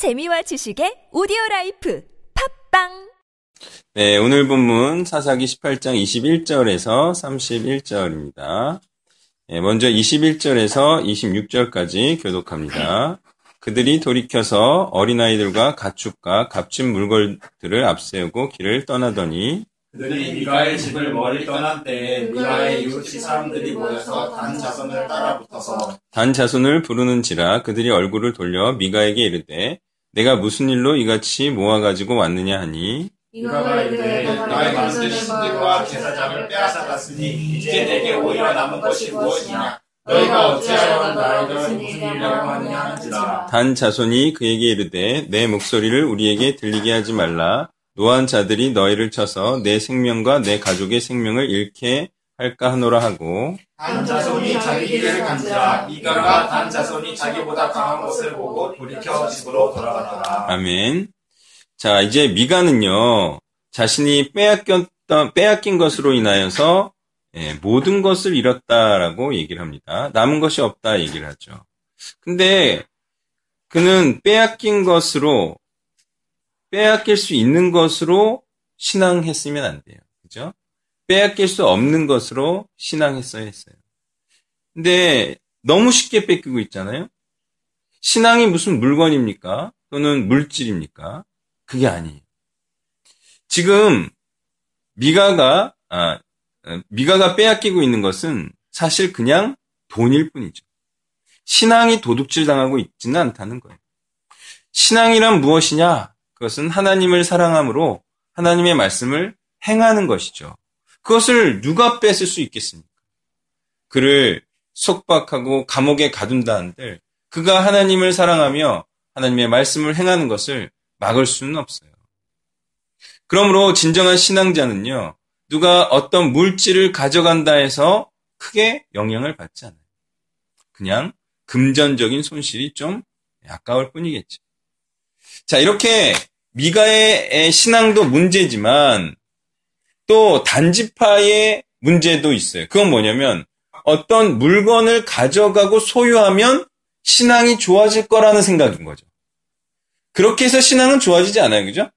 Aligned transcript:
재미와 0.00 0.40
지식의 0.40 1.10
오디오 1.12 1.36
라이프 1.50 2.02
팟빵 2.70 3.10
네, 3.92 4.16
오늘 4.16 4.48
본문 4.48 5.04
사사기 5.04 5.44
18장 5.44 5.92
21절에서 6.02 7.12
31절입니다. 7.12 8.80
네, 9.48 9.60
먼저 9.60 9.88
21절에서 9.88 11.04
26절까지 11.04 12.22
교독합니다. 12.22 13.20
그들이 13.60 14.00
돌이켜서 14.00 14.84
어린아이들과 14.84 15.74
가축과 15.74 16.48
값진 16.48 16.90
물건들을 16.94 17.84
앞세우고 17.84 18.48
길을 18.48 18.86
떠나더니 18.86 19.66
그들이 19.92 20.32
미가의 20.32 20.78
집을 20.78 21.12
멀리 21.12 21.44
떠난 21.44 21.84
때에 21.84 22.22
미가의 22.30 22.84
이웃집 22.84 23.20
사람들이 23.20 23.72
모여서 23.72 24.34
단 24.34 24.58
자손을 24.58 25.08
따라 25.08 25.38
붙어서 25.40 25.98
단 26.10 26.32
자손을 26.32 26.80
부르는지라 26.80 27.64
그들이 27.64 27.90
얼굴을 27.90 28.32
돌려 28.32 28.72
미가에게 28.72 29.24
이르되 29.24 29.78
내가 30.12 30.36
무슨 30.36 30.68
일로 30.68 30.96
이같이 30.96 31.50
모아가지고 31.50 32.16
왔느냐 32.16 32.60
하니? 32.60 33.10
미가가 33.32 33.82
이르되 33.82 34.24
나의 34.24 34.74
만든 34.74 35.08
신들과 35.08 35.84
제사장을 35.84 36.48
빼앗아갔으니 36.48 37.28
이제 37.28 37.84
내게 37.84 38.14
오히려 38.14 38.52
남은 38.52 38.80
것이 38.80 39.12
무엇이냐? 39.12 39.80
너희가 40.04 40.48
어찌하여 40.56 41.14
나에게 41.14 41.54
무슨 41.54 41.80
일이라고 41.80 42.48
하느냐 42.48 42.80
하는지라. 42.80 43.46
단 43.46 43.74
자손이 43.76 44.32
그에게 44.32 44.66
이르되 44.70 45.26
네 45.28 45.46
목소리를 45.46 46.04
우리에게 46.04 46.56
들리게 46.56 46.90
하지 46.90 47.12
말라. 47.12 47.70
노한 47.94 48.26
자들이 48.26 48.72
너희를 48.72 49.12
쳐서 49.12 49.60
네 49.62 49.78
생명과 49.78 50.40
네 50.40 50.58
가족의 50.58 51.00
생명을 51.00 51.50
잃게 51.50 52.08
할까 52.36 52.72
하노라 52.72 53.00
하고 53.00 53.56
단 53.80 54.04
자손이 54.04 54.52
자기 54.60 54.86
길을 54.86 55.24
간지라 55.24 55.86
미가가 55.86 56.48
단 56.50 56.68
자손이 56.68 57.16
자기보다 57.16 57.70
강한 57.70 58.02
것을 58.02 58.34
보고 58.34 58.74
돌이켜 58.76 59.26
집으로 59.26 59.72
돌아가더라 59.74 60.52
아멘. 60.52 61.08
자, 61.78 62.02
이제 62.02 62.28
미가는요, 62.28 63.40
자신이 63.70 64.32
빼앗겼던, 64.32 65.32
빼앗긴 65.32 65.78
것으로 65.78 66.12
인하여서, 66.12 66.92
예, 67.36 67.54
모든 67.54 68.02
것을 68.02 68.36
잃었다라고 68.36 69.34
얘기를 69.34 69.62
합니다. 69.62 70.10
남은 70.12 70.40
것이 70.40 70.60
없다 70.60 71.00
얘기를 71.00 71.26
하죠. 71.26 71.64
근데, 72.20 72.84
그는 73.68 74.20
빼앗긴 74.20 74.84
것으로, 74.84 75.56
빼앗길 76.70 77.16
수 77.16 77.32
있는 77.32 77.72
것으로 77.72 78.42
신앙했으면 78.76 79.64
안 79.64 79.82
돼요. 79.82 79.96
그죠? 80.20 80.52
빼앗길 81.10 81.48
수 81.48 81.66
없는 81.66 82.06
것으로 82.06 82.68
신앙했어야 82.76 83.42
했어요. 83.42 83.74
근데, 84.72 85.36
너무 85.60 85.90
쉽게 85.90 86.24
뺏기고 86.24 86.60
있잖아요? 86.60 87.08
신앙이 88.00 88.46
무슨 88.46 88.78
물건입니까? 88.78 89.72
또는 89.90 90.28
물질입니까? 90.28 91.24
그게 91.64 91.88
아니에요. 91.88 92.20
지금 93.48 94.08
미가가 94.94 95.74
아, 95.88 96.12
어, 96.12 96.80
미가가 96.88 97.34
빼앗기고 97.34 97.82
있는 97.82 98.02
것은 98.02 98.52
사실 98.70 99.12
그냥 99.12 99.56
돈일 99.88 100.30
뿐이죠. 100.30 100.64
신앙이 101.44 102.00
도둑질 102.00 102.46
당하고 102.46 102.78
있지는 102.78 103.20
않다는 103.20 103.58
거예요. 103.58 103.76
신앙이란 104.70 105.40
무엇이냐? 105.40 106.14
그것은 106.34 106.70
하나님을 106.70 107.24
사랑함으로 107.24 108.04
하나님의 108.34 108.76
말씀을 108.76 109.34
행하는 109.66 110.06
것이죠. 110.06 110.54
그것을 111.02 111.60
누가 111.60 112.00
뺏을 112.00 112.26
수 112.26 112.40
있겠습니까? 112.40 112.88
그를 113.88 114.42
속박하고 114.74 115.66
감옥에 115.66 116.10
가둔다 116.10 116.54
한들 116.54 117.00
그가 117.28 117.64
하나님을 117.64 118.12
사랑하며 118.12 118.84
하나님의 119.14 119.48
말씀을 119.48 119.96
행하는 119.96 120.28
것을 120.28 120.70
막을 120.98 121.26
수는 121.26 121.56
없어요. 121.56 121.90
그러므로 123.26 123.72
진정한 123.72 124.16
신앙자는요, 124.16 125.16
누가 125.48 125.84
어떤 125.84 126.32
물질을 126.32 126.92
가져간다 126.92 127.54
해서 127.54 128.10
크게 128.38 128.84
영향을 128.94 129.36
받지 129.36 129.66
않아요. 129.66 129.78
그냥 130.72 131.12
금전적인 131.46 132.22
손실이 132.22 132.74
좀 132.74 133.02
아까울 133.48 133.92
뿐이겠죠. 133.92 134.38
자, 135.46 135.58
이렇게 135.58 136.14
미가의 136.52 137.52
신앙도 137.52 138.04
문제지만 138.04 139.14
또 140.10 140.42
단지파의 140.42 141.62
문제도 141.78 142.32
있어요. 142.32 142.66
그건 142.68 142.90
뭐냐면 142.90 143.44
어떤 143.84 144.40
물건을 144.40 145.04
가져가고 145.04 145.78
소유하면 145.78 146.66
신앙이 147.04 147.60
좋아질 147.60 148.08
거라는 148.08 148.42
생각인 148.42 148.84
거죠. 148.84 149.06
그렇게 150.10 150.46
해서 150.46 150.60
신앙은 150.60 150.98
좋아지지 150.98 151.38
않아요. 151.38 151.64
그죠? 151.64 151.88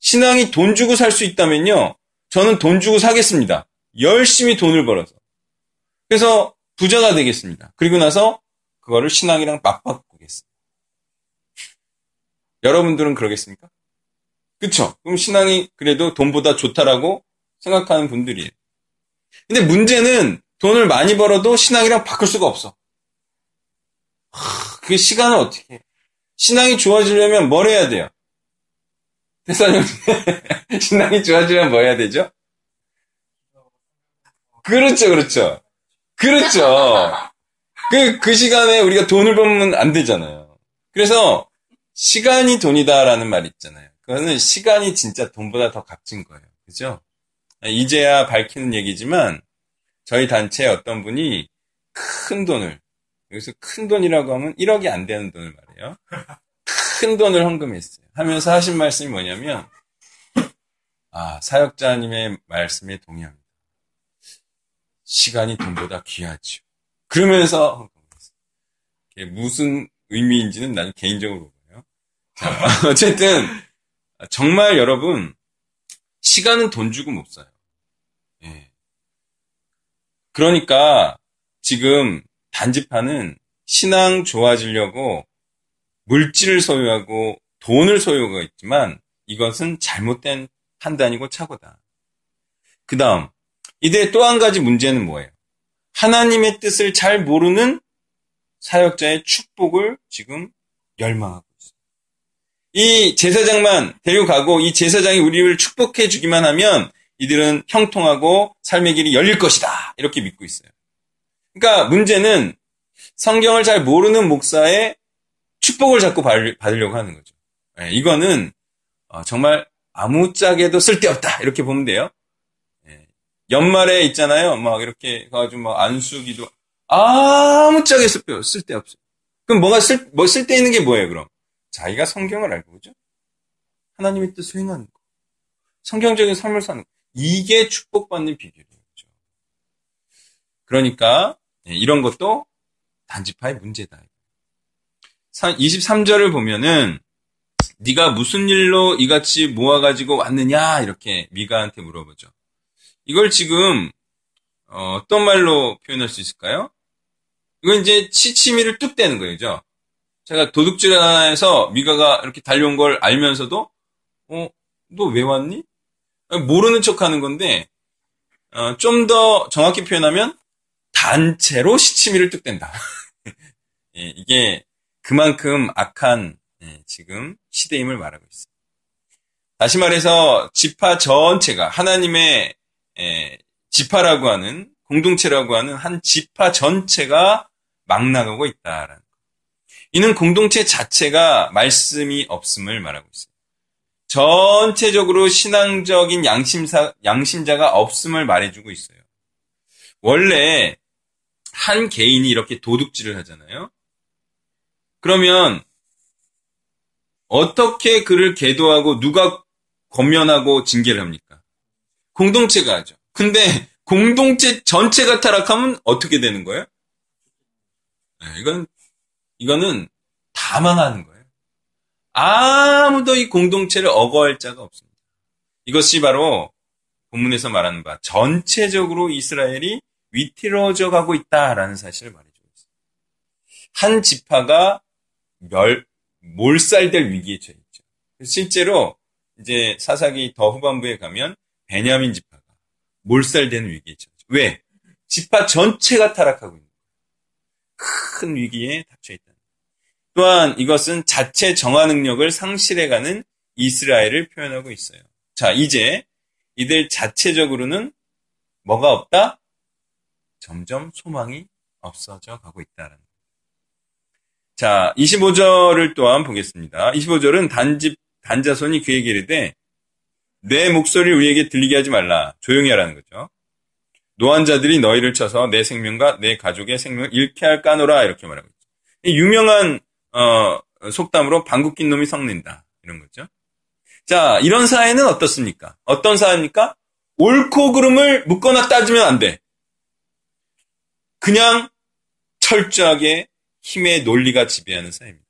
신앙이 0.00 0.50
돈 0.50 0.74
주고 0.74 0.96
살 0.96 1.12
수 1.12 1.24
있다면요. 1.24 1.96
저는 2.30 2.58
돈 2.58 2.80
주고 2.80 2.98
사겠습니다. 2.98 3.66
열심히 4.00 4.56
돈을 4.56 4.86
벌어서. 4.86 5.14
그래서 6.08 6.54
부자가 6.76 7.14
되겠습니다. 7.14 7.74
그리고 7.76 7.98
나서 7.98 8.40
그거를 8.80 9.10
신앙이랑 9.10 9.60
맞바꾸겠습니다. 9.62 10.48
여러분들은 12.62 13.14
그러겠습니까? 13.14 13.68
그쵸? 14.58 14.96
그럼 15.02 15.18
신앙이 15.18 15.68
그래도 15.76 16.14
돈보다 16.14 16.56
좋다라고 16.56 17.25
생각하는 17.66 18.08
분들이에요. 18.08 18.48
근데 19.48 19.60
문제는 19.62 20.40
돈을 20.58 20.86
많이 20.86 21.16
벌어도 21.16 21.56
신앙이랑 21.56 22.04
바꿀 22.04 22.28
수가 22.28 22.46
없어. 22.46 22.74
그 24.82 24.96
시간을 24.96 25.36
어떻게 25.36 25.74
해? 25.74 25.82
신앙이 26.36 26.78
좋아지려면 26.78 27.48
뭘 27.48 27.68
해야 27.68 27.88
돼요? 27.88 28.08
대사님, 29.44 29.82
신앙이 30.80 31.24
좋아지려면 31.24 31.70
뭐 31.70 31.80
해야 31.80 31.96
되죠? 31.96 32.30
그렇죠, 34.62 35.08
그렇죠. 35.08 35.60
그렇죠. 36.16 37.12
그, 37.90 38.18
그 38.18 38.34
시간에 38.34 38.80
우리가 38.80 39.06
돈을 39.06 39.36
벌면 39.36 39.74
안 39.74 39.92
되잖아요. 39.92 40.58
그래서, 40.92 41.48
시간이 41.94 42.58
돈이다라는 42.58 43.28
말 43.28 43.46
있잖아요. 43.46 43.88
그거는 44.02 44.38
시간이 44.38 44.94
진짜 44.94 45.30
돈보다 45.30 45.70
더 45.70 45.84
값진 45.84 46.24
거예요. 46.24 46.42
그죠? 46.64 47.00
이제야 47.64 48.26
밝히는 48.26 48.74
얘기지만, 48.74 49.40
저희 50.04 50.28
단체에 50.28 50.68
어떤 50.68 51.02
분이 51.02 51.48
큰 51.92 52.44
돈을, 52.44 52.80
여기서 53.30 53.52
큰 53.58 53.88
돈이라고 53.88 54.34
하면 54.34 54.54
1억이 54.56 54.88
안 54.88 55.06
되는 55.06 55.30
돈을 55.30 55.54
말해요. 55.54 55.96
큰 57.00 57.16
돈을 57.16 57.44
헌금했어요. 57.44 58.06
하면서 58.14 58.52
하신 58.52 58.76
말씀이 58.76 59.10
뭐냐면, 59.10 59.68
아, 61.10 61.40
사역자님의 61.40 62.38
말씀에 62.46 62.98
동의합니다. 62.98 63.44
시간이 65.04 65.56
돈보다 65.56 66.02
귀하죠. 66.02 66.62
그러면서 67.08 67.90
헌금했어요. 69.16 69.32
무슨 69.32 69.88
의미인지는 70.10 70.72
나는 70.72 70.92
개인적으로. 70.94 71.52
자, 72.36 72.50
어쨌든, 72.88 73.46
정말 74.30 74.76
여러분, 74.76 75.34
시간은 76.26 76.70
돈 76.70 76.90
주고 76.90 77.12
못 77.12 77.28
사요. 77.28 77.46
예. 78.42 78.68
그러니까, 80.32 81.16
지금 81.62 82.20
단지파는 82.50 83.38
신앙 83.64 84.24
좋아지려고 84.24 85.24
물질을 86.04 86.60
소유하고 86.60 87.40
돈을 87.60 88.00
소유하고 88.00 88.42
있지만 88.42 89.00
이것은 89.26 89.78
잘못된 89.78 90.48
판단이고 90.80 91.28
착오다. 91.28 91.78
그 92.86 92.96
다음, 92.96 93.28
이들의 93.80 94.10
또 94.10 94.24
한 94.24 94.38
가지 94.40 94.58
문제는 94.60 95.06
뭐예요? 95.06 95.30
하나님의 95.94 96.58
뜻을 96.58 96.92
잘 96.92 97.24
모르는 97.24 97.80
사역자의 98.60 99.22
축복을 99.24 99.96
지금 100.08 100.50
열망하고. 100.98 101.45
이 102.76 103.16
제사장만 103.16 103.94
데려가고 104.02 104.60
이 104.60 104.74
제사장이 104.74 105.18
우리를 105.18 105.56
축복해 105.56 106.10
주기만 106.10 106.44
하면 106.44 106.90
이들은 107.16 107.62
형통하고 107.68 108.54
삶의 108.60 108.92
길이 108.92 109.14
열릴 109.14 109.38
것이다. 109.38 109.94
이렇게 109.96 110.20
믿고 110.20 110.44
있어요. 110.44 110.68
그러니까 111.54 111.88
문제는 111.88 112.54
성경을 113.16 113.62
잘 113.62 113.82
모르는 113.82 114.28
목사의 114.28 114.94
축복을 115.60 116.00
자꾸 116.00 116.20
받으려고 116.22 116.94
하는 116.98 117.14
거죠. 117.14 117.34
네, 117.78 117.92
이거는 117.92 118.52
정말 119.24 119.66
아무짝에도 119.94 120.78
쓸데없다 120.78 121.40
이렇게 121.40 121.62
보면 121.62 121.86
돼요. 121.86 122.10
네, 122.84 123.06
연말에 123.50 124.02
있잖아요. 124.02 124.56
막 124.56 124.82
이렇게 124.82 125.30
가지고 125.30 125.62
막 125.62 125.80
안수기도 125.80 126.46
아무짝에 126.88 128.06
쓸데 128.06 128.42
쓸데없어요. 128.42 128.96
그럼 129.46 129.62
뭐가 129.62 129.80
쓸, 129.80 130.10
뭐 130.12 130.26
쓸데 130.26 130.58
있는 130.58 130.72
게 130.72 130.80
뭐예요, 130.80 131.08
그럼? 131.08 131.26
자기가 131.76 132.06
성경을 132.06 132.52
알고, 132.54 132.72
그죠? 132.72 132.92
하나님의 133.98 134.32
뜻을 134.34 134.42
수행하는 134.42 134.86
거. 134.86 134.92
성경적인 135.82 136.34
삶을 136.34 136.62
사는 136.62 136.82
거. 136.82 136.88
이게 137.12 137.68
축복받는 137.68 138.38
비결이에요. 138.38 138.80
그죠? 138.94 139.06
그러니까, 140.64 141.36
이런 141.64 142.00
것도 142.00 142.46
단지파의 143.06 143.56
문제다. 143.56 144.02
23절을 145.32 146.32
보면은 146.32 146.98
네가 147.78 148.12
무슨 148.12 148.48
일로 148.48 148.94
이같이 148.94 149.48
모아가지고 149.48 150.16
왔느냐 150.16 150.80
이렇게 150.80 151.28
미가한테 151.30 151.82
물어보죠. 151.82 152.28
이걸 153.04 153.30
지금 153.30 153.90
어, 154.68 155.02
떤 155.08 155.24
말로 155.24 155.78
표현할 155.86 156.08
수 156.08 156.22
있을까요? 156.22 156.70
이건 157.62 157.82
이제 157.82 158.08
치치미를 158.08 158.78
뚝 158.78 158.96
떼는 158.96 159.18
거죠. 159.18 159.62
제가 160.26 160.50
도둑질해서 160.52 161.70
미가가 161.70 162.20
이렇게 162.24 162.40
달려온 162.42 162.76
걸 162.76 162.98
알면서도 163.00 163.70
어, 164.28 164.48
너 164.90 165.04
왜 165.10 165.22
왔니? 165.22 165.62
모르는 166.46 166.82
척 166.82 167.02
하는 167.02 167.20
건데 167.20 167.68
어, 168.52 168.76
좀 168.76 169.06
더 169.06 169.48
정확히 169.50 169.84
표현하면 169.84 170.36
단체로 170.92 171.78
시치미를 171.78 172.30
뚝 172.30 172.42
뗀다. 172.44 172.72
예, 173.96 174.02
이게 174.16 174.64
그만큼 175.02 175.68
악한 175.76 176.36
예, 176.62 176.82
지금 176.86 177.36
시대임을 177.50 177.96
말하고 177.98 178.24
있습니다. 178.24 178.50
다시 179.58 179.78
말해서 179.78 180.50
지파 180.52 180.98
전체가 180.98 181.68
하나님의 181.68 182.54
예, 182.98 183.38
지파라고 183.70 184.28
하는 184.28 184.70
공동체라고 184.88 185.56
하는 185.56 185.74
한 185.74 186.00
지파 186.02 186.52
전체가 186.52 187.48
막 187.84 188.04
나가고 188.10 188.46
있다라는 188.46 188.96
것. 188.96 189.05
이는 189.96 190.14
공동체 190.14 190.66
자체가 190.66 191.52
말씀이 191.52 192.26
없음을 192.28 192.80
말하고 192.80 193.08
있습니다. 193.10 193.32
전체적으로 194.08 195.26
신앙적인 195.26 196.26
양심사, 196.26 196.92
양심자가 197.02 197.72
없음을 197.72 198.26
말해주고 198.26 198.70
있어요. 198.70 198.98
원래 200.02 200.76
한 201.50 201.88
개인이 201.88 202.28
이렇게 202.28 202.60
도둑질을 202.60 203.16
하잖아요. 203.16 203.70
그러면 205.00 205.64
어떻게 207.28 208.04
그를 208.04 208.34
계도하고 208.34 209.00
누가 209.00 209.42
권면하고 209.88 210.64
징계를 210.64 211.00
합니까? 211.00 211.40
공동체가 212.12 212.74
하죠. 212.74 212.96
근데 213.14 213.66
공동체 213.84 214.62
전체가 214.62 215.22
타락하면 215.22 215.80
어떻게 215.84 216.20
되는 216.20 216.44
거예요? 216.44 216.66
네, 218.20 218.26
이건 218.40 218.66
이거는 219.38 219.88
다 220.32 220.60
망하는 220.60 221.04
거예요. 221.06 221.24
아무도 222.12 223.14
이 223.14 223.28
공동체를 223.28 223.88
어거할 223.88 224.38
자가 224.38 224.62
없습니다. 224.62 224.96
이것이 225.66 226.00
바로 226.00 226.50
본문에서 227.10 227.50
말하는 227.50 227.82
바 227.82 227.98
전체적으로 228.02 229.10
이스라엘이 229.10 229.80
위태로워져 230.12 230.90
가고 230.90 231.14
있다라는 231.14 231.76
사실을 231.76 232.12
말해주고 232.12 232.48
있습니다. 232.54 232.80
한 233.74 234.02
지파가 234.02 234.80
멸, 235.38 235.84
몰살될 236.20 237.10
위기에 237.12 237.38
처해 237.38 237.56
있죠. 237.58 237.82
실제로 238.24 238.96
이제 239.38 239.76
사사기 239.78 240.32
더 240.34 240.50
후반부에 240.50 240.98
가면 240.98 241.36
베냐민 241.66 242.12
지파가 242.14 242.42
몰살되는 243.02 243.68
위기에 243.68 243.94
처해 243.96 244.12
있죠. 244.12 244.26
왜? 244.28 244.62
지파 245.08 245.46
전체가 245.46 246.12
타락하고 246.12 246.56
있는. 246.56 246.65
큰 247.76 248.36
위기에 248.36 248.84
닥쳐 248.88 249.12
있다. 249.12 249.32
또한 250.14 250.58
이것은 250.58 251.04
자체 251.04 251.54
정화 251.54 251.86
능력을 251.86 252.30
상실해가는 252.30 253.22
이스라엘을 253.56 254.28
표현하고 254.28 254.70
있어요. 254.70 255.00
자, 255.34 255.52
이제 255.52 256.04
이들 256.56 256.88
자체적으로는 256.88 257.92
뭐가 258.62 258.92
없다? 258.92 259.38
점점 260.40 260.90
소망이 260.94 261.46
없어져 261.80 262.38
가고 262.38 262.60
있다는 262.60 262.96
자, 264.56 264.94
25절을 264.96 265.94
또한 265.94 266.24
보겠습니다. 266.24 266.92
25절은 266.92 267.50
단집, 267.50 267.94
단자손이 268.22 268.80
그에게 268.80 269.10
이르되, 269.10 269.54
네 270.40 270.70
목소리를 270.70 271.14
우리에게 271.14 271.50
들리게 271.50 271.76
하지 271.76 271.90
말라. 271.90 272.32
조용히 272.40 272.70
하라는 272.70 272.94
거죠. 272.94 273.28
노한 274.16 274.44
자들이 274.44 274.78
너희를 274.80 275.12
쳐서 275.12 275.46
네 275.46 275.62
생명과 275.62 276.18
네 276.20 276.36
가족의 276.36 276.78
생명을 276.78 277.10
잃게 277.12 277.46
할까 277.46 277.62
하노라. 277.62 278.04
이렇게 278.04 278.26
말하고 278.26 278.48
있죠. 278.48 279.16
유명한 279.16 279.80
어, 280.12 280.58
속담으로 280.90 281.44
방귀 281.44 281.74
낀 281.74 281.90
놈이 281.90 282.06
성낸다. 282.06 282.64
이런 282.82 283.00
거죠. 283.00 283.26
자, 284.06 284.38
이런 284.40 284.66
사회는 284.66 285.06
어떻습니까? 285.06 285.76
어떤 285.84 286.16
사회입니까? 286.16 286.74
옳고 287.18 287.72
그름을 287.72 288.24
묻거나 288.26 288.68
따지면 288.68 289.02
안 289.02 289.18
돼. 289.18 289.38
그냥 291.18 291.68
철저하게 292.40 293.26
힘의 293.62 294.04
논리가 294.04 294.46
지배하는 294.46 294.92
사회입니다. 294.92 295.26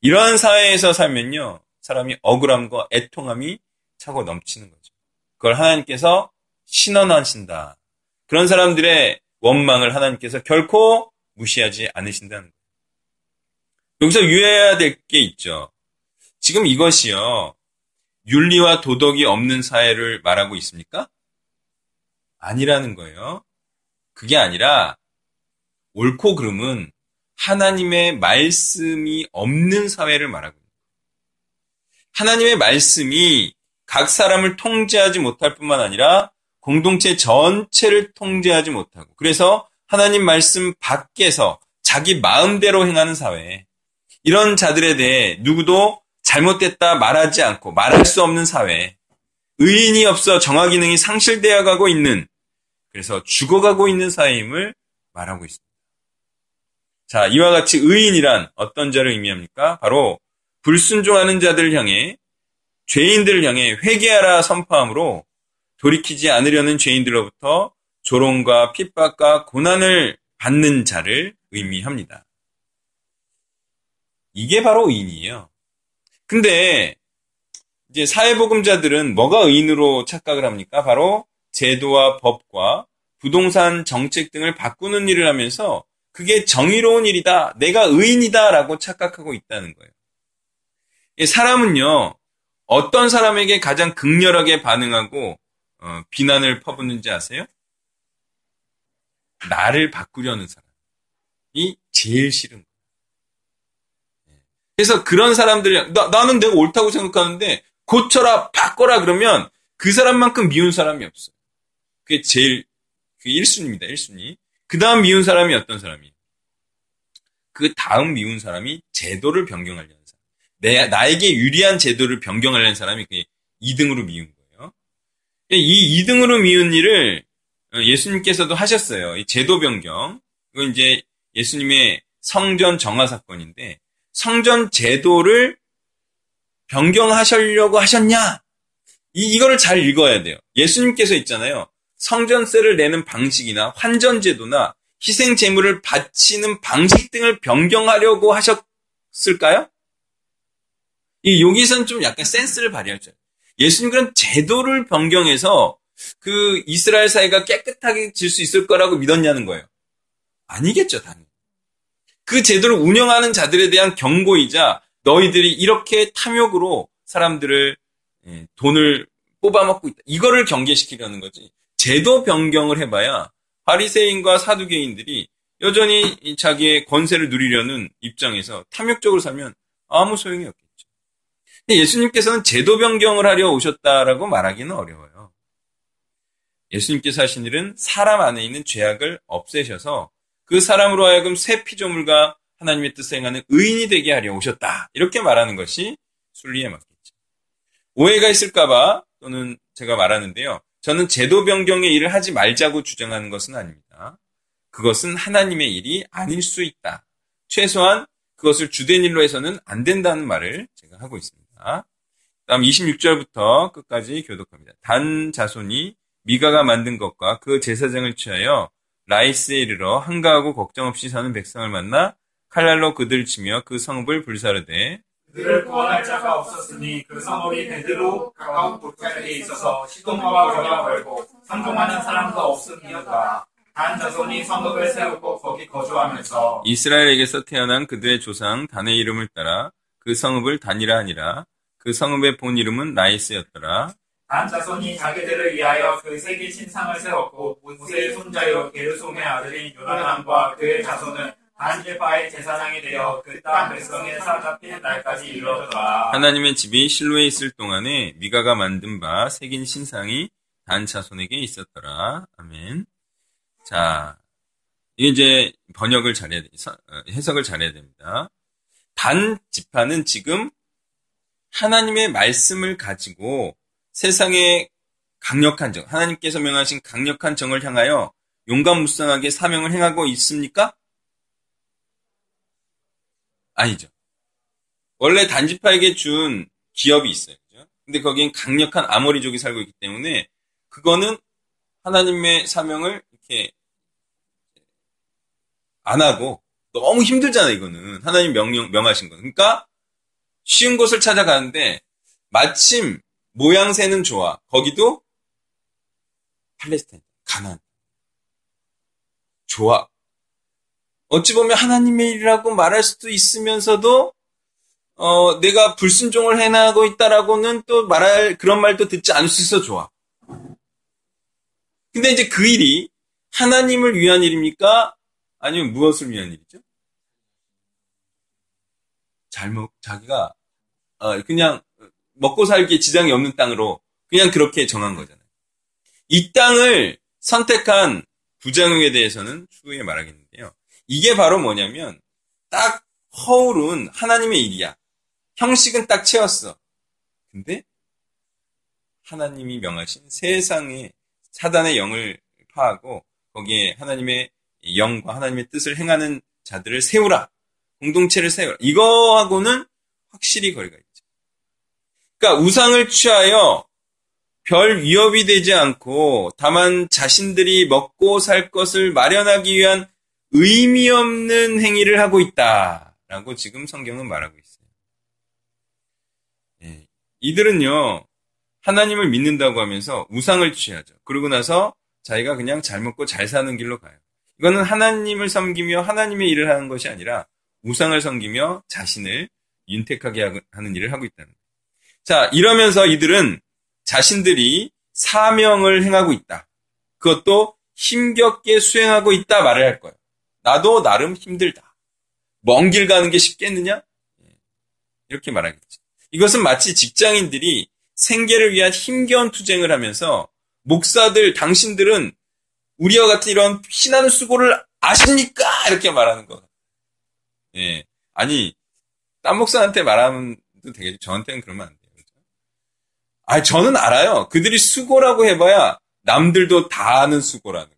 이러한 0.00 0.36
사회에서 0.36 0.92
살면요, 0.92 1.60
사람이 1.80 2.16
억울함과 2.22 2.88
애통함이 2.90 3.58
차고 3.96 4.24
넘치는 4.24 4.70
거죠. 4.70 4.92
그걸 5.36 5.54
하나님께서 5.54 6.30
신원하신다. 6.66 7.76
그런 8.26 8.48
사람들의 8.48 9.20
원망을 9.40 9.94
하나님께서 9.94 10.42
결코 10.42 11.12
무시하지 11.34 11.90
않으신다는 11.94 12.42
거예요. 12.42 12.54
여기서 14.00 14.22
유의해야 14.22 14.78
될 14.78 14.98
게 15.08 15.18
있죠. 15.20 15.70
지금 16.40 16.66
이것이요. 16.66 17.54
윤리와 18.26 18.80
도덕이 18.80 19.24
없는 19.24 19.62
사회를 19.62 20.20
말하고 20.22 20.56
있습니까? 20.56 21.08
아니라는 22.38 22.94
거예요. 22.94 23.42
그게 24.12 24.36
아니라 24.36 24.96
옳고 25.94 26.34
그름은 26.34 26.90
하나님의 27.36 28.18
말씀이 28.18 29.26
없는 29.32 29.88
사회를 29.88 30.28
말하고 30.28 30.56
있는 30.56 30.68
거예요. 30.68 30.74
하나님의 32.12 32.56
말씀이 32.56 33.54
각 33.86 34.08
사람을 34.08 34.56
통제하지 34.56 35.18
못할 35.20 35.54
뿐만 35.54 35.80
아니라 35.80 36.30
공동체 36.64 37.14
전체를 37.16 38.12
통제하지 38.14 38.70
못하고 38.70 39.14
그래서 39.16 39.68
하나님 39.86 40.24
말씀 40.24 40.72
밖에서 40.80 41.60
자기 41.82 42.20
마음대로 42.20 42.86
행하는 42.86 43.14
사회 43.14 43.66
이런 44.22 44.56
자들에 44.56 44.96
대해 44.96 45.36
누구도 45.40 46.00
잘못됐다 46.22 46.94
말하지 46.94 47.42
않고 47.42 47.72
말할 47.72 48.06
수 48.06 48.22
없는 48.22 48.46
사회, 48.46 48.96
의인이 49.58 50.06
없어 50.06 50.38
정화 50.38 50.70
기능이 50.70 50.96
상실되어 50.96 51.62
가고 51.64 51.86
있는, 51.86 52.26
그래서 52.90 53.22
죽어가고 53.22 53.88
있는 53.88 54.08
사회임을 54.08 54.74
말하고 55.12 55.44
있습니다. 55.44 55.62
자, 57.06 57.26
이와 57.26 57.50
같이 57.50 57.78
의인이란 57.78 58.48
어떤 58.54 58.90
자를 58.90 59.12
의미합니까? 59.12 59.78
바로 59.80 60.18
불순종하는 60.62 61.38
자들을 61.40 61.74
향해 61.74 62.16
죄인들을 62.86 63.44
향해 63.44 63.76
회개하라 63.84 64.40
선포함으로 64.40 65.24
돌이키지 65.84 66.30
않으려는 66.30 66.78
죄인들로부터 66.78 67.70
조롱과 68.04 68.72
핍박과 68.72 69.44
고난을 69.44 70.16
받는 70.38 70.86
자를 70.86 71.34
의미합니다. 71.50 72.24
이게 74.32 74.62
바로 74.62 74.88
의인이에요. 74.88 75.50
근데 76.26 76.94
이제 77.90 78.06
사회복음자들은 78.06 79.14
뭐가 79.14 79.40
의인으로 79.40 80.06
착각을 80.06 80.46
합니까? 80.46 80.82
바로 80.82 81.26
제도와 81.52 82.16
법과 82.16 82.86
부동산 83.18 83.84
정책 83.84 84.32
등을 84.32 84.54
바꾸는 84.54 85.10
일을 85.10 85.26
하면서 85.26 85.84
그게 86.12 86.46
정의로운 86.46 87.04
일이다, 87.04 87.54
내가 87.58 87.84
의인이다라고 87.84 88.78
착각하고 88.78 89.34
있다는 89.34 89.74
거예요. 89.74 91.26
사람은요, 91.26 92.14
어떤 92.66 93.10
사람에게 93.10 93.60
가장 93.60 93.94
극렬하게 93.94 94.62
반응하고 94.62 95.38
어, 95.84 96.02
비난을 96.08 96.60
퍼붓는지 96.60 97.10
아세요? 97.10 97.44
나를 99.50 99.90
바꾸려는 99.90 100.46
사람이 100.48 101.76
제일 101.92 102.32
싫은 102.32 102.64
거예요. 102.64 104.40
그래서 104.76 105.04
그런 105.04 105.34
사람들이 105.34 105.92
나, 105.92 106.08
나는 106.08 106.40
내가 106.40 106.54
옳다고 106.54 106.90
생각하는데 106.90 107.62
고쳐라 107.84 108.50
바꿔라 108.52 109.00
그러면 109.00 109.50
그 109.76 109.92
사람만큼 109.92 110.48
미운 110.48 110.72
사람이 110.72 111.04
없어요. 111.04 111.34
그게 112.04 112.22
제일 112.22 112.64
그 113.18 113.28
1순위입니다. 113.28 113.82
1순위. 113.82 114.38
그 114.66 114.78
다음 114.78 115.02
미운 115.02 115.22
사람이 115.22 115.54
어떤 115.54 115.78
사람이? 115.78 116.10
그 117.52 117.74
다음 117.74 118.14
미운 118.14 118.38
사람이 118.38 118.80
제도를 118.90 119.44
변경하려는 119.44 119.96
사람. 120.06 120.22
내, 120.58 120.86
나에게 120.88 121.34
유리한 121.34 121.78
제도를 121.78 122.20
변경하려는 122.20 122.74
사람이 122.74 123.04
그게 123.04 123.26
2등으로 123.60 124.06
미운. 124.06 124.33
이 125.56 126.02
2등으로 126.02 126.42
미운 126.42 126.72
일을 126.72 127.24
예수님께서도 127.74 128.54
하셨어요. 128.54 129.16
이 129.16 129.24
제도 129.24 129.58
변경. 129.60 130.20
이건 130.54 130.70
이제 130.70 131.02
예수님의 131.34 132.02
성전 132.20 132.78
정화 132.78 133.06
사건인데 133.06 133.78
성전 134.12 134.70
제도를 134.70 135.56
변경하시려고 136.68 137.78
하셨냐? 137.78 138.42
이, 139.14 139.34
이거를 139.34 139.58
잘 139.58 139.78
읽어야 139.78 140.22
돼요. 140.22 140.36
예수님께서 140.56 141.14
있잖아요. 141.16 141.68
성전세를 141.96 142.76
내는 142.76 143.04
방식이나 143.04 143.72
환전제도나 143.76 144.74
희생 145.06 145.36
제물을 145.36 145.82
바치는 145.82 146.60
방식 146.60 147.10
등을 147.10 147.40
변경하려고 147.40 148.32
하셨을까요? 148.32 149.68
이 151.22 151.42
여기서는 151.42 151.86
좀 151.86 152.02
약간 152.02 152.24
센스를 152.24 152.70
발휘할 152.70 153.00
줄. 153.00 153.12
예수님 153.58 153.90
그런 153.90 154.12
제도를 154.14 154.86
변경해서 154.86 155.78
그 156.18 156.62
이스라엘 156.66 157.08
사회가 157.08 157.44
깨끗하게 157.44 158.12
질 158.12 158.28
수 158.30 158.42
있을 158.42 158.66
거라고 158.66 158.96
믿었냐는 158.96 159.46
거예요. 159.46 159.64
아니겠죠, 160.46 161.02
당연히. 161.02 161.24
그 162.24 162.42
제도를 162.42 162.76
운영하는 162.76 163.32
자들에 163.32 163.70
대한 163.70 163.94
경고이자 163.94 164.82
너희들이 165.02 165.52
이렇게 165.52 166.10
탐욕으로 166.14 166.88
사람들을 167.04 167.76
예, 168.26 168.46
돈을 168.56 169.06
뽑아먹고 169.42 169.88
있다. 169.88 169.98
이거를 170.06 170.46
경계시키려는 170.46 171.20
거지. 171.20 171.50
제도 171.76 172.24
변경을 172.24 172.78
해봐야 172.80 173.30
바리새인과 173.64 174.38
사두개인들이 174.38 175.28
여전히 175.60 176.34
자기의 176.36 176.86
권세를 176.86 177.28
누리려는 177.28 177.90
입장에서 178.00 178.64
탐욕적으로 178.70 179.20
살면 179.20 179.54
아무 179.88 180.16
소용이 180.16 180.46
없겠죠. 180.46 180.63
예수님께서는 181.68 182.44
제도 182.44 182.78
변경을 182.78 183.26
하려 183.26 183.50
오셨다라고 183.50 184.26
말하기는 184.26 184.74
어려워요. 184.74 185.32
예수님께서 186.72 187.22
하신 187.22 187.46
일은 187.46 187.74
사람 187.76 188.20
안에 188.20 188.44
있는 188.44 188.64
죄악을 188.64 189.20
없애셔서 189.26 190.10
그 190.44 190.60
사람으로 190.60 191.06
하여금 191.06 191.36
새 191.36 191.64
피조물과 191.64 192.36
하나님의 192.58 192.94
뜻을 192.94 193.18
행하는 193.18 193.42
의인이 193.48 193.88
되게 193.88 194.12
하려 194.12 194.34
오셨다. 194.34 194.90
이렇게 194.92 195.20
말하는 195.20 195.56
것이 195.56 195.96
순리에 196.32 196.68
맞겠죠. 196.68 197.14
오해가 197.94 198.28
있을까봐 198.28 199.02
또는 199.20 199.56
제가 199.74 199.96
말하는데요. 199.96 200.60
저는 200.82 201.08
제도 201.08 201.44
변경의 201.44 201.94
일을 201.94 202.12
하지 202.12 202.32
말자고 202.32 202.82
주장하는 202.82 203.30
것은 203.30 203.54
아닙니다. 203.54 204.18
그것은 204.70 205.16
하나님의 205.16 205.74
일이 205.74 206.04
아닐 206.10 206.42
수 206.42 206.62
있다. 206.62 207.06
최소한 207.48 208.06
그것을 208.36 208.70
주된 208.70 209.04
일로 209.04 209.22
해서는 209.22 209.58
안 209.64 209.84
된다는 209.84 210.26
말을 210.26 210.68
제가 210.74 210.98
하고 210.98 211.16
있습니다. 211.16 211.43
다음 212.46 212.62
26절부터 212.62 213.72
끝까지 213.72 214.22
교독합니다. 214.24 214.72
단 214.82 215.32
자손이 215.32 215.96
미가가 216.24 216.62
만든 216.62 216.98
것과 216.98 217.38
그 217.38 217.60
제사장을 217.60 218.14
취하여 218.16 218.70
라이스에 219.06 219.58
이르러 219.58 219.98
한가하고 219.98 220.54
걱정 220.54 220.86
없이 220.86 221.08
사는 221.08 221.32
백성을 221.32 221.68
만나 221.68 222.14
칼날로 222.48 222.94
그들 222.94 223.24
치며 223.24 223.62
그 223.64 223.78
성읍을 223.78 224.22
불사르되 224.22 225.00
그들을 225.32 225.64
구원할 225.64 226.04
자가 226.04 226.38
없었으니 226.38 227.02
그 227.08 227.18
성읍이 227.18 227.66
베드로 227.68 228.32
가까운 228.32 228.78
골짜기에 228.78 229.38
있어서 229.38 229.86
시동과 229.86 230.54
거리가 230.54 230.82
멀고 230.84 231.26
상종하는 231.42 232.00
사람도 232.02 232.38
없음이었다. 232.38 233.46
단 233.74 233.98
자손이 233.98 234.44
성읍을 234.44 234.88
세우고 234.88 235.40
거기 235.40 235.66
거주하면서 235.66 236.62
이스라엘에게서 236.64 237.42
태어난 237.42 237.88
그들의 237.88 238.20
조상 238.20 238.68
단의 238.68 238.96
이름을 238.98 239.28
따라 239.34 239.72
그 240.04 240.14
성읍을 240.14 240.58
단이라 240.60 240.98
하니라. 240.98 241.46
그 241.78 241.92
성읍의 241.92 242.36
본 242.36 242.56
이름은 242.58 242.94
라이스였더라. 242.94 243.94
단 244.28 244.48
자손이 244.48 244.96
자기들을 244.96 245.54
위하여 245.54 246.00
그 246.02 246.18
세계 246.18 246.50
신상을 246.50 246.98
세웠고 246.98 247.58
모세의 247.62 248.14
손자요 248.14 248.70
게르솜의 248.72 249.22
아들인 249.22 249.74
요나단과 249.74 250.56
그의 250.56 250.82
자손은 250.82 251.32
단지파의 251.56 252.30
제사장이 252.30 252.80
되어 252.82 253.22
그 253.22 253.40
땅 253.42 253.70
백성의 253.72 254.18
사잡힌 254.20 254.80
날까지 254.82 255.28
이르렀더라. 255.28 256.12
하나님의 256.12 256.56
집이 256.56 256.88
실로에 256.88 257.26
있을 257.26 257.50
동안에 257.52 258.14
미가가 258.16 258.54
만든 258.56 258.98
바 258.98 259.28
새긴 259.28 259.64
신상이 259.64 260.30
단 260.66 260.84
자손에게 260.86 261.36
있었더라. 261.36 262.26
아멘. 262.38 262.86
자 263.64 264.18
이제 264.96 265.52
번역을 265.74 266.12
잘해야 266.14 266.42
돼 266.42 266.48
어, 266.68 267.02
해석을 267.10 267.42
잘해야 267.42 267.72
됩니다 267.72 268.28
단 268.94 269.38
지파는 269.50 270.04
지금 270.04 270.50
하나님의 271.52 272.10
말씀을 272.10 272.76
가지고 272.76 273.56
세상의 273.92 274.68
강력한 275.20 275.72
정, 275.72 275.84
하나님께서 275.86 276.40
명하신 276.40 276.80
강력한 276.82 277.36
정을 277.36 277.64
향하여 277.64 278.12
용감무쌍하게 278.48 279.30
사명을 279.30 279.72
행하고 279.72 280.06
있습니까? 280.06 280.74
아니죠. 283.54 283.88
원래 284.98 285.26
단지파에게 285.26 285.94
준 285.94 286.48
기업이 286.72 287.10
있어요. 287.10 287.36
그죠? 287.48 287.66
근데 287.84 288.00
거기엔 288.00 288.32
강력한 288.32 288.84
아모리족이 288.88 289.38
살고 289.38 289.60
있기 289.60 289.72
때문에 289.80 290.28
그거는 290.68 291.16
하나님의 291.84 292.46
사명을 292.46 293.02
이렇게 293.12 293.50
안 295.84 296.02
하고 296.02 296.42
너무 296.74 297.02
힘들잖아, 297.02 297.50
이거는. 297.50 298.02
하나님 298.02 298.32
명령, 298.32 298.70
명하신 298.70 299.08
거. 299.08 299.16
그러니까 299.16 299.66
쉬운 300.42 300.76
곳을 300.76 301.00
찾아가는데 301.00 301.80
마침 302.28 303.00
모양새는 303.32 304.02
좋아. 304.02 304.38
거기도 304.48 305.02
팔레스타인, 306.58 307.00
가난. 307.24 307.58
좋아. 309.46 309.88
어찌 311.08 311.32
보면 311.32 311.56
하나님의 311.56 312.10
일이라고 312.10 312.54
말할 312.54 312.82
수도 312.82 313.08
있으면서도 313.08 314.12
어, 314.96 315.40
내가 315.40 315.76
불순종을 315.76 316.40
해나가고 316.40 316.86
있다라고는 316.86 317.62
또 317.66 317.86
말할 317.86 318.36
그런 318.36 318.60
말도 318.60 318.88
듣지 318.88 319.12
않을 319.12 319.28
수 319.28 319.42
있어 319.42 319.60
좋아. 319.60 319.88
근데 321.92 322.10
이제 322.10 322.28
그 322.28 322.46
일이 322.46 322.88
하나님을 323.32 323.94
위한 323.94 324.22
일입니까? 324.22 324.96
아니면 325.38 325.72
무엇을 325.72 326.10
위한 326.10 326.28
일이죠? 326.28 326.58
잘못 329.34 329.72
자기가 329.80 330.32
어, 330.98 331.22
그냥 331.22 331.60
먹고 332.12 332.46
살기에 332.46 332.78
지장이 332.78 333.10
없는 333.10 333.34
땅으로 333.34 333.80
그냥 334.06 334.30
그렇게 334.30 334.66
정한 334.66 334.94
거잖아요. 334.94 335.24
이 336.08 336.32
땅을 336.32 336.98
선택한 337.18 338.04
부장에 338.38 338.92
대해서는 338.92 339.48
추후에 339.50 339.82
말하겠는데요. 339.82 340.54
이게 340.86 341.16
바로 341.16 341.40
뭐냐면 341.40 342.00
딱 342.48 342.86
허울은 343.26 343.88
하나님의 343.92 344.40
일이야. 344.46 344.76
형식은 345.36 345.88
딱 345.88 346.04
채웠어. 346.04 346.56
근데 347.32 347.64
하나님이 349.02 349.58
명하신 349.58 350.10
세상의 350.10 350.92
사단의 351.32 351.76
영을 351.76 352.20
파하고 352.52 353.04
거기에 353.32 353.74
하나님의 353.78 354.30
영과 354.76 355.16
하나님의 355.16 355.48
뜻을 355.50 355.76
행하는 355.76 356.20
자들을 356.44 356.80
세우라. 356.82 357.28
공동체를 357.84 358.30
세우라. 358.30 358.56
이거하고는 358.60 359.64
확실히 360.10 360.54
거리가 360.54 360.76
있죠. 360.76 361.04
그러니까 362.18 362.42
우상을 362.42 362.88
취하여 362.88 363.64
별 364.44 364.82
위협이 364.82 365.26
되지 365.26 365.54
않고 365.54 366.30
다만 366.36 366.88
자신들이 366.88 367.66
먹고 367.68 368.18
살 368.18 368.50
것을 368.50 368.92
마련하기 368.92 369.54
위한 369.56 369.86
의미 370.32 370.90
없는 370.90 371.60
행위를 371.60 372.00
하고 372.00 372.20
있다라고 372.20 373.34
지금 373.36 373.66
성경은 373.66 374.08
말하고 374.08 374.36
있어요. 374.38 374.66
예, 376.64 376.86
이들은요 377.20 378.04
하나님을 378.62 379.08
믿는다고 379.10 379.60
하면서 379.60 380.06
우상을 380.10 380.50
취하죠. 380.52 380.94
그러고 381.04 381.28
나서 381.28 381.74
자기가 382.02 382.36
그냥 382.36 382.62
잘 382.62 382.80
먹고 382.80 383.06
잘 383.06 383.28
사는 383.28 383.56
길로 383.56 383.78
가요. 383.78 383.94
이거는 384.38 384.62
하나님을 384.62 385.28
섬기며 385.28 385.82
하나님의 385.82 386.28
일을 386.30 386.50
하는 386.50 386.68
것이 386.68 386.88
아니라 386.88 387.26
우상을 387.64 388.00
섬기며 388.00 388.62
자신을 388.68 389.28
윤택하게 389.68 390.40
하는 390.52 390.76
일을 390.76 390.92
하고 390.92 391.04
있다는 391.04 391.32
거예요. 391.32 391.38
자, 392.04 392.30
이러면서 392.32 392.86
이들은 392.86 393.40
자신들이 393.84 394.70
사명을 394.92 395.82
행하고 395.84 396.12
있다. 396.12 396.46
그것도 396.98 397.54
힘겹게 397.74 398.60
수행하고 398.60 399.12
있다 399.12 399.42
말을 399.42 399.64
할 399.64 399.80
거예요. 399.80 399.94
나도 400.42 400.82
나름 400.82 401.14
힘들다. 401.14 401.74
먼 402.40 402.70
길 402.70 402.86
가는 402.86 403.10
게 403.10 403.16
쉽겠느냐? 403.18 403.82
예, 404.22 404.28
이렇게 405.08 405.30
말하겠죠. 405.30 405.80
이것은 406.10 406.42
마치 406.42 406.74
직장인들이 406.74 407.68
생계를 407.94 408.52
위한 408.52 408.70
힘겨운 408.70 409.30
투쟁을 409.30 409.72
하면서 409.72 410.28
목사들, 410.62 411.34
당신들은 411.34 412.12
우리와 412.78 413.06
같은 413.06 413.32
이런 413.32 413.62
피나는 413.62 414.10
수고를 414.10 414.62
아십니까? 414.80 415.68
이렇게 415.68 415.90
말하는 415.90 416.26
거. 416.26 416.42
예. 417.56 417.84
아니, 418.14 418.54
딴 419.22 419.38
목사한테 419.38 419.82
말하면 419.82 420.36
되겠죠. 420.74 420.98
저한테는 420.98 421.40
그러면 421.40 421.68
안 421.68 421.68
돼요. 421.68 421.80
아, 423.26 423.42
저는 423.42 423.74
알아요. 423.76 424.28
그들이 424.28 424.58
수고라고 424.58 425.24
해봐야 425.24 425.78
남들도 426.02 426.68
다 426.68 427.00
아는 427.00 427.20
수고라는 427.22 427.68
거. 427.68 427.74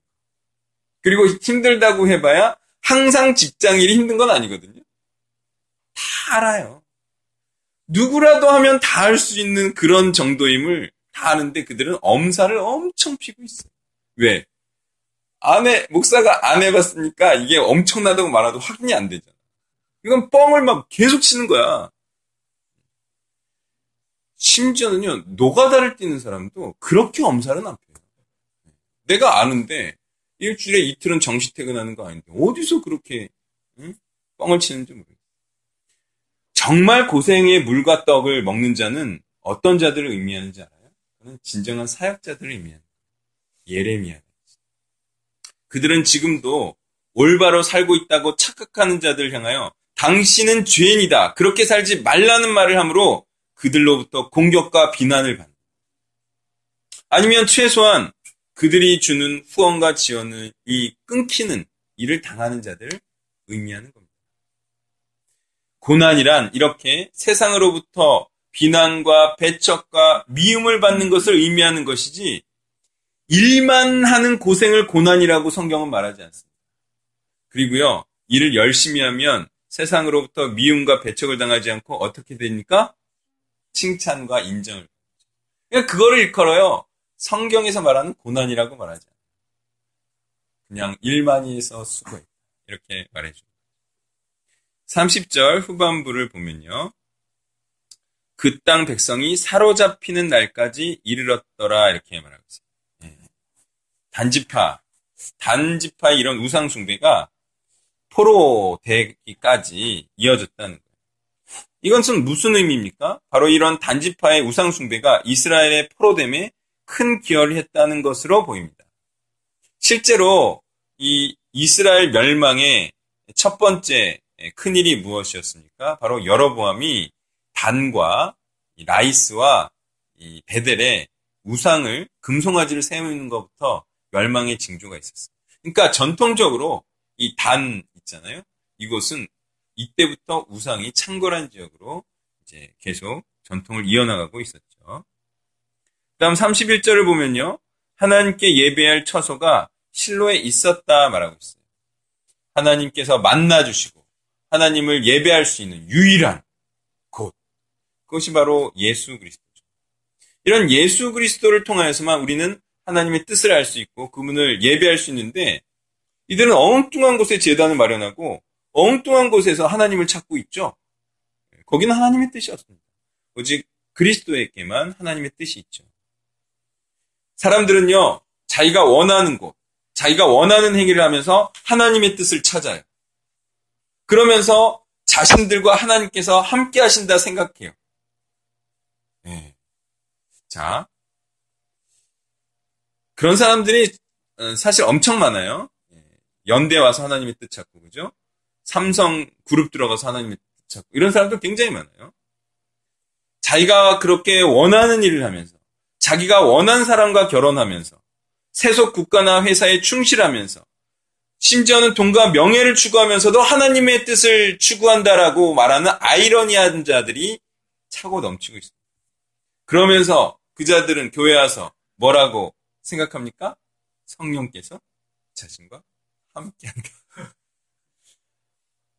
그리고 1.03 1.27
힘들다고 1.41 2.09
해봐야 2.09 2.57
항상 2.83 3.35
직장 3.37 3.81
일이 3.81 3.95
힘든 3.95 4.17
건 4.17 4.31
아니거든요. 4.31 4.83
다 5.95 6.37
알아요. 6.37 6.83
누구라도 7.87 8.49
하면 8.51 8.81
다 8.81 9.03
할 9.05 9.17
수 9.19 9.39
있는 9.39 9.73
그런 9.75 10.13
정도임을 10.13 10.91
다 11.13 11.29
아는데 11.31 11.65
그들은 11.65 11.99
엄살을 12.03 12.59
엄청 12.59 13.17
피고 13.17 13.45
있어요. 13.45 13.71
왜? 14.17 14.45
안 15.39 15.69
해, 15.69 15.87
목사가 15.91 16.51
안 16.51 16.65
해봤으니까 16.65 17.35
이게 17.35 17.57
엄청나다고 17.59 18.29
말해도 18.31 18.59
확인이 18.59 18.93
안 18.95 19.09
되잖아. 19.09 19.36
이건 20.07 20.31
뻥을 20.31 20.63
막 20.63 20.89
계속 20.89 21.21
치는 21.21 21.49
거야. 21.49 21.91
심지어는요, 24.37 25.25
노가다를 25.27 25.97
뛰는 25.97 26.21
사람도 26.21 26.77
그렇게 26.79 27.25
엄살은 27.25 27.67
안 27.67 27.77
펴요. 27.77 27.97
내가 29.03 29.41
아는데, 29.41 29.97
일주일에 30.39 30.79
이틀은 30.79 31.19
정시 31.19 31.55
퇴근하는 31.55 31.97
거 31.97 32.07
아닌데, 32.07 32.31
어디서 32.33 32.83
그렇게, 32.83 33.29
응? 33.81 33.95
뻥을 34.37 34.61
치는지 34.61 34.93
모르겠어요. 34.93 35.17
정말 36.53 37.09
고생의 37.09 37.65
물과 37.65 38.05
떡을 38.05 38.45
먹는 38.45 38.75
자는 38.77 39.21
어떤 39.41 39.79
자들을 39.79 40.09
의미하는지 40.09 40.63
알아요? 40.63 40.91
그는 41.19 41.39
진정한 41.43 41.89
사역자들을 41.89 42.53
거예요. 42.53 42.79
예레미야. 43.67 44.21
그들은 45.67 46.05
지금도 46.05 46.77
올바로 47.15 47.63
살고 47.63 47.97
있다고 47.97 48.37
착각하는 48.37 49.01
자들 49.01 49.33
향하여 49.33 49.73
당신은 49.97 50.65
죄인이다. 50.65 51.35
그렇게 51.35 51.65
살지 51.65 52.03
말라는 52.03 52.53
말을 52.53 52.79
함으로 52.79 53.27
그들로부터 53.55 54.29
공격과 54.31 54.93
비난을 54.93 55.37
받는. 55.37 55.55
아니면 57.09 57.47
최소한 57.47 58.13
그들이 58.55 59.01
주는 59.01 59.43
후원과 59.49 59.95
지원을 59.95 60.53
이 60.67 60.95
끊기는 61.07 61.65
일을 61.97 62.21
당하는 62.21 62.63
자들을 62.63 62.99
의미하는 63.49 63.93
겁니다. 63.93 64.13
고난이란 65.81 66.51
이렇게 66.53 67.11
세상으로부터 67.13 68.29
비난과 68.53 69.37
배척과 69.37 70.25
미움을 70.29 70.81
받는 70.81 71.11
것을 71.11 71.35
의미하는 71.35 71.85
것이지 71.85 72.43
일만 73.29 74.05
하는 74.05 74.39
고생을 74.39 74.87
고난이라고 74.87 75.51
성경은 75.51 75.91
말하지 75.91 76.23
않습니다. 76.23 76.57
그리고요, 77.49 78.05
일을 78.29 78.55
열심히 78.55 79.01
하면 79.01 79.49
세상으로부터 79.77 80.49
미움과 80.49 81.03
배척을 81.03 81.37
당하지 81.37 81.71
않고 81.71 81.97
어떻게 81.97 82.39
됩니까? 82.39 82.95
칭찬과 83.75 84.41
인정을. 84.41 84.89
그러니까 85.69 85.93
그거를 85.93 86.19
일컬어요. 86.21 86.87
성경에서 87.19 87.83
말하는 87.83 88.15
고난이라고 88.15 88.77
말하지 88.77 89.07
않아요. 89.07 89.17
그냥 90.69 90.97
일만이 91.03 91.59
해서 91.59 91.85
수고했다. 91.85 92.27
이렇게 92.69 93.07
말해줍니다. 93.13 93.55
30절 94.87 95.69
후반부를 95.69 96.31
보면요. 96.31 96.93
그 98.37 98.59
땅 98.61 98.87
백성이 98.87 99.37
사로잡히는 99.37 100.29
날까지 100.29 101.01
이르렀더라 101.05 101.91
이렇게 101.91 102.21
말하고 102.23 102.43
있어요. 102.49 102.67
예. 103.05 103.19
단지파, 104.11 104.81
단지파 105.39 106.13
이런 106.13 106.39
우상 106.39 106.71
숭배가 106.71 107.31
포로 108.17 108.79
되기까지 108.83 110.09
이어졌다는 110.17 110.79
거예요. 110.79 110.87
이것은 111.83 112.25
무슨 112.25 112.57
의미입니까? 112.57 113.21
바로 113.29 113.49
이런 113.49 113.79
단지파의 113.79 114.41
우상 114.41 114.73
숭배가 114.73 115.23
이스라엘의 115.27 115.91
포로됨에 115.91 116.51
큰 116.87 117.21
기여를 117.21 117.57
했다는 117.57 118.01
것으로 118.01 118.47
보입니다. 118.47 118.85
실제로 119.79 120.63
이 120.97 121.37
이스라엘 121.53 122.11
멸망의 122.11 122.91
첫 123.35 123.59
번째 123.59 124.19
큰 124.55 124.77
일이 124.77 124.97
무엇이었습니까? 124.97 125.99
바로 125.99 126.25
여러보암이 126.25 127.11
단과 127.53 128.35
라이스와 128.87 129.71
이 130.19 130.43
베델의 130.47 131.07
우상을 131.45 132.09
금송아지를 132.21 132.83
세우는 132.83 133.29
것부터 133.29 133.85
멸망의 134.11 134.57
징조가 134.59 134.97
있었어요. 134.97 135.35
그러니까 135.63 135.91
전통적으로 135.91 136.83
이 137.19 137.35
단 137.37 137.83
있잖아요. 138.07 138.43
이곳은 138.79 139.27
이때부터 139.75 140.47
우상이 140.49 140.93
창궐한 140.93 141.51
지역으로 141.51 142.05
이제 142.43 142.73
계속 142.81 143.25
전통을 143.43 143.87
이어나가고 143.87 144.41
있었죠. 144.41 145.05
그다음 146.13 146.35
31절을 146.35 147.05
보면요. 147.05 147.59
하나님께 147.97 148.57
예배할 148.57 149.05
처소가 149.05 149.69
실로에 149.93 150.37
있었다 150.37 151.09
말하고 151.11 151.37
있어요. 151.41 151.63
하나님께서 152.55 153.19
만나 153.19 153.65
주시고 153.65 154.05
하나님을 154.51 155.05
예배할 155.05 155.45
수 155.45 155.63
있는 155.63 155.89
유일한 155.91 156.43
곳. 157.11 157.35
그것이 158.07 158.33
바로 158.33 158.73
예수 158.77 159.19
그리스도죠. 159.19 159.65
이런 160.45 160.71
예수 160.71 161.13
그리스도를 161.13 161.65
통하여서만 161.65 162.21
우리는 162.21 162.61
하나님의 162.87 163.25
뜻을 163.25 163.53
알 163.53 163.65
수 163.65 163.81
있고 163.81 164.11
그분을 164.11 164.63
예배할 164.63 164.97
수 164.97 165.11
있는데 165.11 165.61
이들은 166.29 166.53
엉뚱한 166.53 167.19
곳에 167.19 167.39
재단을 167.39 167.77
마련하고 167.77 168.43
엉뚱한 168.73 169.31
곳에서 169.31 169.67
하나님을 169.67 170.07
찾고 170.07 170.37
있죠. 170.39 170.77
거기는 171.67 171.95
하나님의 171.95 172.31
뜻이 172.33 172.53
없습니다. 172.53 172.85
오직 173.35 173.69
그리스도에게만 173.93 174.95
하나님의 174.99 175.31
뜻이 175.37 175.59
있죠. 175.61 175.85
사람들은요, 177.37 178.21
자기가 178.47 178.85
원하는 178.85 179.39
곳, 179.39 179.55
자기가 179.95 180.27
원하는 180.27 180.77
행위를 180.77 181.03
하면서 181.03 181.53
하나님의 181.65 182.17
뜻을 182.17 182.43
찾아요. 182.43 182.83
그러면서 184.05 184.85
자신들과 185.07 185.75
하나님께서 185.75 186.41
함께 186.41 186.81
하신다 186.81 187.19
생각해요. 187.19 187.73
네. 189.23 189.55
자, 190.49 190.87
그런 193.15 193.37
사람들이 193.37 193.93
어, 194.39 194.55
사실 194.57 194.85
엄청 194.85 195.19
많아요. 195.19 195.69
예. 196.49 196.53
연대 196.53 196.77
와서 196.79 197.05
하나님의 197.05 197.35
뜻 197.41 197.51
찾고, 197.51 197.81
그죠? 197.83 198.13
삼성 198.65 199.29
그룹 199.45 199.71
들어가서 199.71 200.09
하나님의 200.09 200.37
뜻 200.37 200.69
찾고, 200.69 200.89
이런 200.93 201.13
사람들 201.13 201.41
굉장히 201.41 201.71
많아요. 201.71 202.13
자기가 203.41 203.99
그렇게 203.99 204.41
원하는 204.41 205.03
일을 205.03 205.25
하면서, 205.25 205.57
자기가 205.99 206.43
원한 206.43 206.85
사람과 206.85 207.29
결혼하면서, 207.29 207.97
세속 208.53 208.93
국가나 208.93 209.43
회사에 209.43 209.81
충실하면서, 209.81 210.65
심지어는 211.39 211.95
돈과 211.95 212.31
명예를 212.31 212.75
추구하면서도 212.75 213.41
하나님의 213.41 214.05
뜻을 214.05 214.59
추구한다라고 214.59 215.55
말하는 215.55 215.93
아이러니한 216.01 216.85
자들이 216.85 217.39
차고 217.89 218.21
넘치고 218.21 218.57
있습니다. 218.57 218.77
그러면서 219.65 220.39
그 220.55 220.65
자들은 220.65 221.11
교회 221.11 221.35
와서 221.35 221.73
뭐라고 221.97 222.55
생각합니까? 222.83 223.57
성령께서 224.07 224.81
자신과 225.35 225.83
함께한다. 226.37 226.91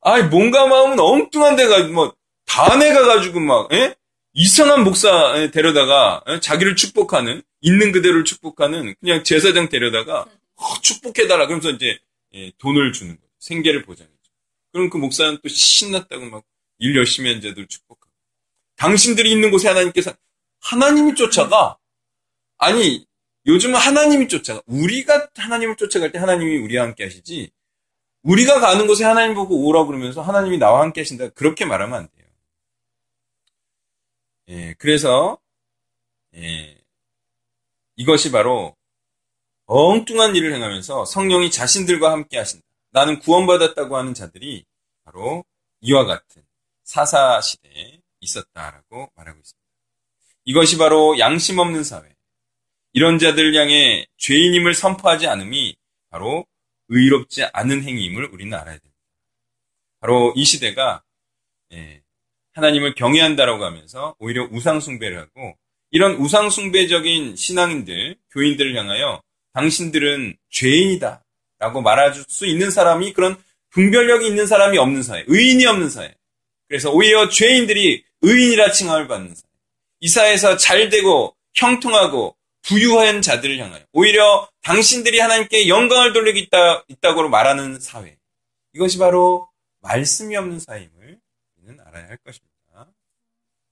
아이 0.02 0.24
뭔가 0.24 0.68
마음은 0.68 1.00
엉뚱한 1.00 1.56
데가 1.56 1.88
뭐 1.88 2.16
단에 2.46 2.94
가가지고 2.94 3.40
막 3.40 3.72
에? 3.74 3.96
이상한 4.34 4.84
목사 4.84 5.50
데려다가 5.52 6.24
에? 6.28 6.40
자기를 6.40 6.76
축복하는 6.76 7.42
있는 7.62 7.92
그대로를 7.92 8.24
축복하는 8.24 8.96
그냥 9.00 9.24
제사장 9.24 9.70
데려다가 9.70 10.26
어, 10.56 10.82
축복해달라 10.82 11.48
그러면서 11.48 11.72
이제 11.72 12.00
예, 12.34 12.52
돈을 12.58 12.94
주는 12.94 13.16
거죠. 13.16 13.28
생계를 13.40 13.84
보장해줘. 13.84 14.14
그럼 14.72 14.90
그 14.90 14.98
목사는 14.98 15.40
또 15.42 15.50
신났다고 15.50 16.26
막 16.26 16.44
일 16.80 16.96
열심히 16.96 17.32
한 17.32 17.42
자들 17.42 17.68
축복하고. 17.68 18.12
당신들이 18.76 19.32
있는 19.32 19.52
곳에 19.52 19.68
하나님께서 19.68 20.14
하나님이 20.60 21.16
쫓아가. 21.16 21.78
아니 22.58 23.06
요즘은 23.48 23.76
하나님이 23.76 24.28
쫓아가. 24.28 24.62
우리가 24.66 25.30
하나님을 25.36 25.78
쫓아갈 25.78 26.12
때 26.12 26.20
하나님이 26.20 26.58
우리와 26.58 26.84
함께 26.84 27.06
하시지. 27.06 27.50
우리가 28.24 28.60
가는 28.60 28.88
곳에 28.88 29.06
하나님 29.06 29.36
보고 29.36 29.66
오라 29.68 29.86
그러면서 29.86 30.22
하나님이 30.22 30.58
나와 30.58 30.82
함께 30.82 31.02
하신다. 31.02 31.30
그렇게 31.30 31.64
말하면 31.64 31.98
안 31.98 32.10
돼요. 32.10 32.28
예, 34.50 34.74
그래서 34.78 35.38
예, 36.36 36.78
이것이 37.96 38.32
바로 38.32 38.76
엉뚱한 39.66 40.36
일을 40.36 40.54
행하면서 40.54 41.06
성령이 41.06 41.50
자신들과 41.52 42.12
함께 42.12 42.38
하신다. 42.38 42.66
나는 42.92 43.20
구원받았다고 43.20 43.96
하는 43.96 44.14
자들이 44.14 44.66
바로 45.04 45.46
이와 45.82 46.06
같은 46.06 46.44
사사 46.84 47.40
시대에 47.42 48.02
있었다라고 48.20 49.12
말하고 49.16 49.40
있습니다. 49.40 49.68
이것이 50.46 50.78
바로 50.78 51.18
양심 51.20 51.60
없는 51.60 51.84
사회. 51.84 52.17
이런 52.98 53.20
자들 53.20 53.54
향해 53.54 54.08
죄인임을 54.18 54.74
선포하지 54.74 55.28
않음이 55.28 55.76
바로 56.10 56.48
의롭지 56.88 57.44
않은 57.44 57.84
행위임을 57.84 58.30
우리는 58.34 58.52
알아야 58.58 58.76
됩니다. 58.76 58.98
바로 60.00 60.34
이 60.36 60.44
시대가 60.44 61.04
예, 61.74 62.02
하나님을 62.54 62.96
경외한다라고 62.96 63.64
하면서 63.64 64.16
오히려 64.18 64.48
우상 64.52 64.80
숭배를 64.80 65.20
하고 65.20 65.56
이런 65.92 66.14
우상 66.16 66.50
숭배적인 66.50 67.36
신앙인들, 67.36 68.16
교인들을 68.32 68.76
향하여 68.76 69.22
당신들은 69.54 70.36
죄인이다. 70.50 71.24
라고 71.60 71.84
말할 71.84 72.16
수 72.28 72.48
있는 72.48 72.72
사람이 72.72 73.14
그런 73.14 73.38
분별력이 73.70 74.26
있는 74.26 74.48
사람이 74.48 74.80
없는 74.80 75.04
사회, 75.04 75.24
의인이 75.28 75.68
없는 75.68 75.92
사회. 75.92 76.16
그래서 76.68 76.90
오히려 76.92 77.30
죄인들이 77.30 78.04
의인이라 78.22 78.72
칭함을 78.72 79.08
받는 79.08 79.36
사회. 79.36 79.50
이 80.00 80.08
사회에서 80.08 80.58
잘 80.58 80.90
되고 80.90 81.36
형통하고 81.54 82.37
부유한 82.68 83.22
자들을 83.22 83.58
향하여 83.58 83.84
오히려 83.94 84.50
당신들이 84.64 85.20
하나님께 85.20 85.70
영광을 85.70 86.12
돌리고 86.14 86.38
있다, 86.38 86.84
있다고 86.88 87.30
말하는 87.30 87.80
사회. 87.80 88.18
이것이 88.74 88.98
바로 88.98 89.50
말씀이 89.80 90.36
없는 90.36 90.60
사회임을 90.60 91.20
우리는 91.58 91.80
알아야 91.86 92.10
할 92.10 92.18
것입니다. 92.18 92.57